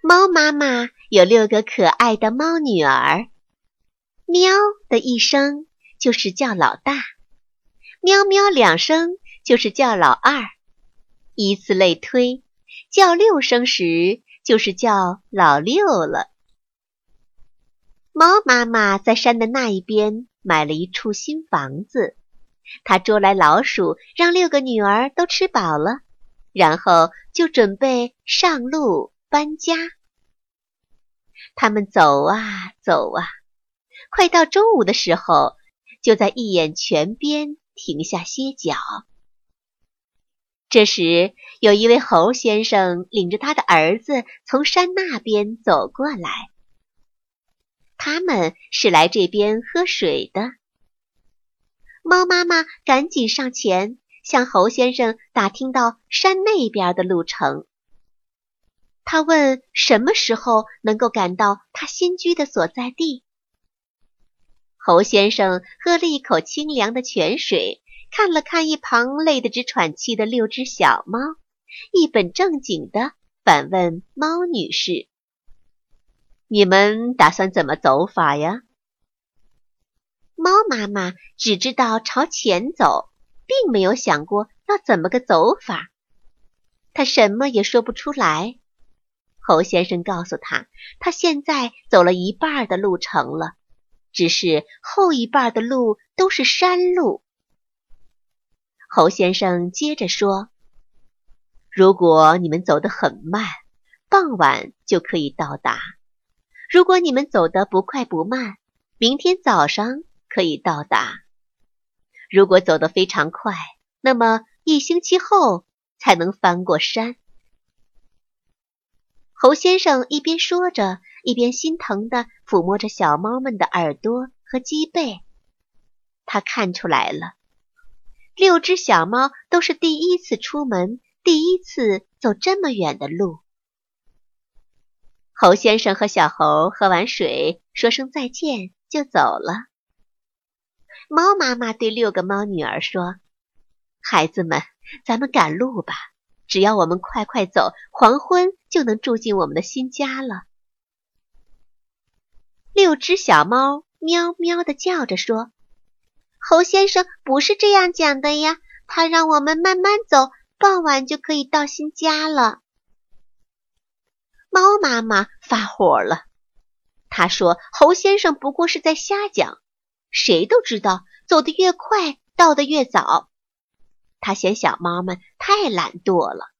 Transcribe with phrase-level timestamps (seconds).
[0.00, 3.26] 猫妈妈有六个可爱的猫女儿。
[4.26, 4.50] 喵
[4.88, 5.66] 的一声
[5.98, 6.94] 就是叫老大，
[8.00, 10.44] 喵喵两声就是叫老二，
[11.34, 12.44] 以此类推，
[12.90, 16.30] 叫六声时就是叫老六了。
[18.12, 22.16] 猫妈妈在山的那一边买了一处新房子，
[22.84, 26.00] 她捉来老鼠，让六个女儿都吃饱了，
[26.52, 29.74] 然后就准备上路搬家。
[31.54, 33.24] 他们走啊走啊，
[34.10, 35.56] 快到中午的时候，
[36.02, 38.74] 就在一眼泉边停下歇脚。
[40.68, 46.30] 这时，有一位猴先生领着他的儿子从山那边走过来。
[47.96, 50.52] 他们是来这边喝水的。
[52.02, 57.66] 猫妈妈赶紧上前向猴先生打听到山那边的路程。
[59.10, 63.24] 他问：“什么时候能够赶到他新居的所在地？”
[64.76, 71.20] 猴先生喝了一口清凉的泉水，看了看一旁累得直喘气的六只小猫，
[71.90, 73.12] 一本正经地
[73.44, 75.08] 反问猫女士
[76.46, 78.60] ：“你们打算怎么走法呀？”
[80.36, 83.08] 猫妈妈只知道朝前走，
[83.46, 85.88] 并没有想过要怎么个走法，
[86.92, 88.58] 她什么也说不出来。
[89.48, 90.66] 侯先生告诉他，
[90.98, 93.54] 他现在走了一半的路程了，
[94.12, 97.22] 只是后一半的路都是山路。
[98.90, 100.50] 侯先生接着说
[101.72, 103.46] ：“如果你们走得很慢，
[104.10, 105.78] 傍晚就可以到达；
[106.70, 108.58] 如果你们走得不快不慢，
[108.98, 111.22] 明天早上可以到达；
[112.30, 113.54] 如果走得非常快，
[114.02, 115.64] 那么一星期后
[115.98, 117.16] 才能翻过山。”
[119.40, 125.20] 猴先生一边说着，一边心疼地抚摸着小猫们的耳朵和脊背。
[126.26, 127.34] 他看出来了，
[128.34, 133.38] 六只小猫都是第一次出门，第一次走这么远的路。
[135.32, 139.54] 猴先生和小猴喝完水，说声再见，就走了。
[141.08, 143.14] 猫妈妈对六个猫女儿说
[144.02, 144.62] ：“孩子们，
[145.06, 145.94] 咱们赶路吧。”
[146.48, 150.42] 只要我们快快走，黄昏就能住进我们的新家了。
[152.72, 155.50] 六只小猫喵喵的叫着说
[156.38, 162.60] ：“猴先生不是这样讲的呀，他让我们慢慢走，傍晚就可以到新家了。”
[164.50, 166.24] 猫妈妈发火了，
[167.10, 169.58] 他说：“猴先生不过是在瞎讲，
[170.10, 173.28] 谁都知道，走得越快，到得越早。”
[174.20, 176.50] 他嫌小猫们太懒惰了。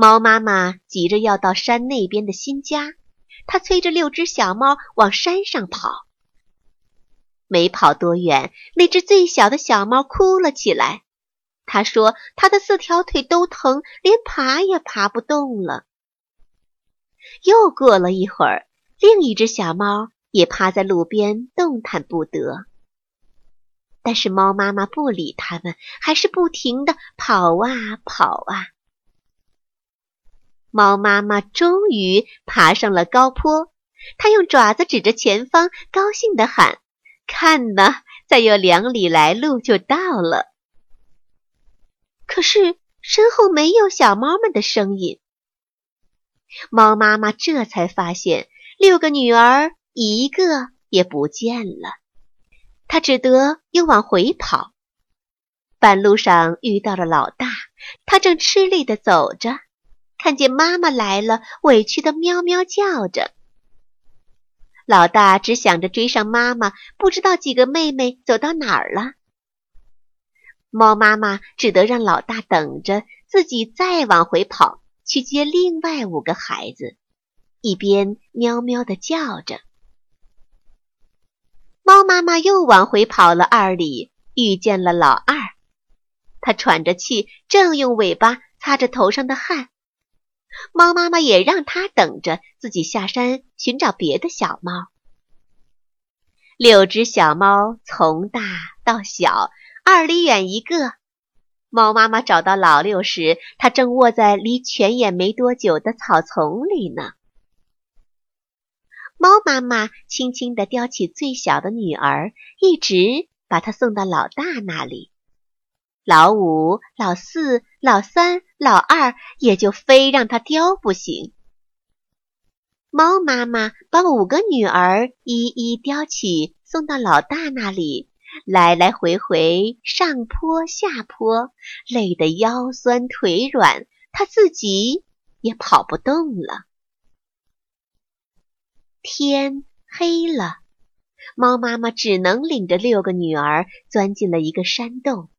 [0.00, 2.94] 猫妈妈急着要到山那边的新家，
[3.46, 5.90] 它催着六只小猫往山上跑。
[7.48, 11.02] 没跑多远，那只最小的小猫哭了起来。
[11.66, 15.84] 它说：“它的四条腿都疼，连爬也爬不动了。”
[17.44, 18.66] 又过了一会儿，
[19.00, 22.64] 另一只小猫也趴在路边动弹不得。
[24.00, 27.68] 但是猫妈妈不理它们，还是不停地跑啊
[28.06, 28.64] 跑啊。
[30.70, 33.72] 猫妈妈终于爬上了高坡，
[34.18, 36.78] 它用爪子指着前方，高兴地喊
[37.26, 40.46] ：“看呐，再有两里来路就到了。”
[42.26, 45.18] 可是身后没有小猫们的声音。
[46.70, 51.90] 猫妈妈这才发现，六个女儿一个也不见了。
[52.86, 54.72] 她只得又往回跑，
[55.78, 57.46] 半路上遇到了老大，
[58.04, 59.58] 他正吃力地走着，
[60.22, 63.32] 看见妈妈来了，委屈的喵喵叫着。
[64.84, 69.12] 老大只想着追上妈妈，不知道几个妹妹走到哪儿了。
[70.68, 76.96] 猫妈妈只得让老大等着，自己再往回跑去接另外五个孩子，
[77.62, 79.60] 一边喵喵的叫着。
[81.82, 85.34] 猫妈妈又往回跑了二里，遇见了老二。
[86.42, 89.70] 他喘着气，正用尾巴擦着头上的汗。
[90.72, 94.72] 猫妈妈也让它等着，自己下山寻找别的小猫。
[96.56, 98.40] 六只小猫从大
[98.84, 99.50] 到小，
[99.84, 100.92] 二里远一个。
[101.70, 107.12] 猫妈妈找到老六时，它正卧在离泉眼没多久的草丛里呢。
[109.16, 115.10] 猫妈妈轻轻地叼起最小的女儿，一直把她送到老大那里。
[116.04, 121.32] 老五、老四、老三、老二也就非让他叼不行。
[122.90, 128.10] 猫妈妈把五个女儿一一叼起，送到老大那里，
[128.44, 131.54] 来来回回上坡下坡，
[131.88, 135.04] 累得腰酸腿软，他自己
[135.40, 136.64] 也跑不动了。
[139.00, 140.56] 天黑了，
[141.34, 145.30] 猫妈妈只能领着六个女儿钻进了一个山洞。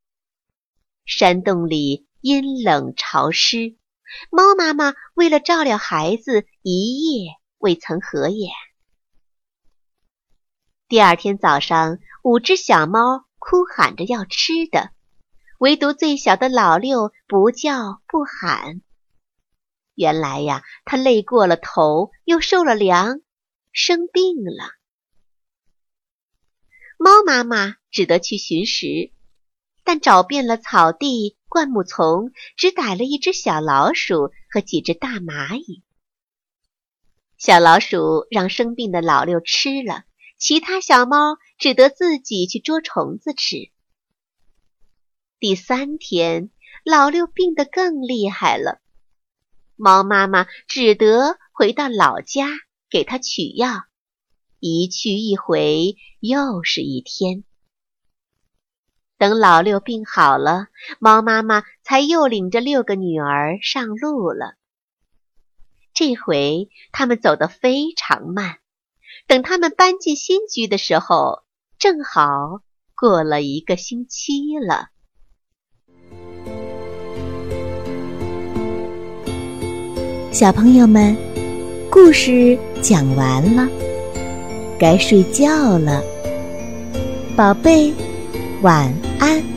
[1.05, 3.75] 山洞里阴冷潮湿，
[4.29, 8.51] 猫妈妈为了照料孩子，一夜未曾合眼。
[10.87, 14.91] 第二天早上，五只小猫哭喊着要吃的，
[15.57, 18.81] 唯独最小的老六不叫不喊。
[19.95, 23.21] 原来呀，他累过了头，又受了凉，
[23.71, 24.69] 生病了。
[26.99, 29.11] 猫妈妈只得去寻食。
[29.83, 35.83] 但找遍了草地、灌木丛，只逮了一只小老鼠和几只大蚂蚁。
[37.37, 40.05] 小老鼠让生病的老六吃了，
[40.37, 43.69] 其他小猫只得自己去捉虫子吃。
[45.41, 46.51] 第三天，
[46.85, 48.79] 老六病得更厉害了，
[49.75, 52.47] 猫妈妈只得回到老家
[52.89, 53.83] 给他取药。
[54.59, 57.43] 一去一回，又是一天。
[59.21, 60.65] 等老六病好了，
[60.97, 64.55] 猫妈妈才又领着六个女儿上路了。
[65.93, 68.55] 这回他们走得非常慢，
[69.27, 71.43] 等他们搬进新居的时候，
[71.77, 72.61] 正好
[72.95, 74.87] 过了一个星期了。
[80.31, 81.15] 小朋友们，
[81.91, 83.69] 故事讲完了，
[84.79, 86.01] 该睡觉了，
[87.37, 87.93] 宝贝。
[88.63, 89.50] 晚安安。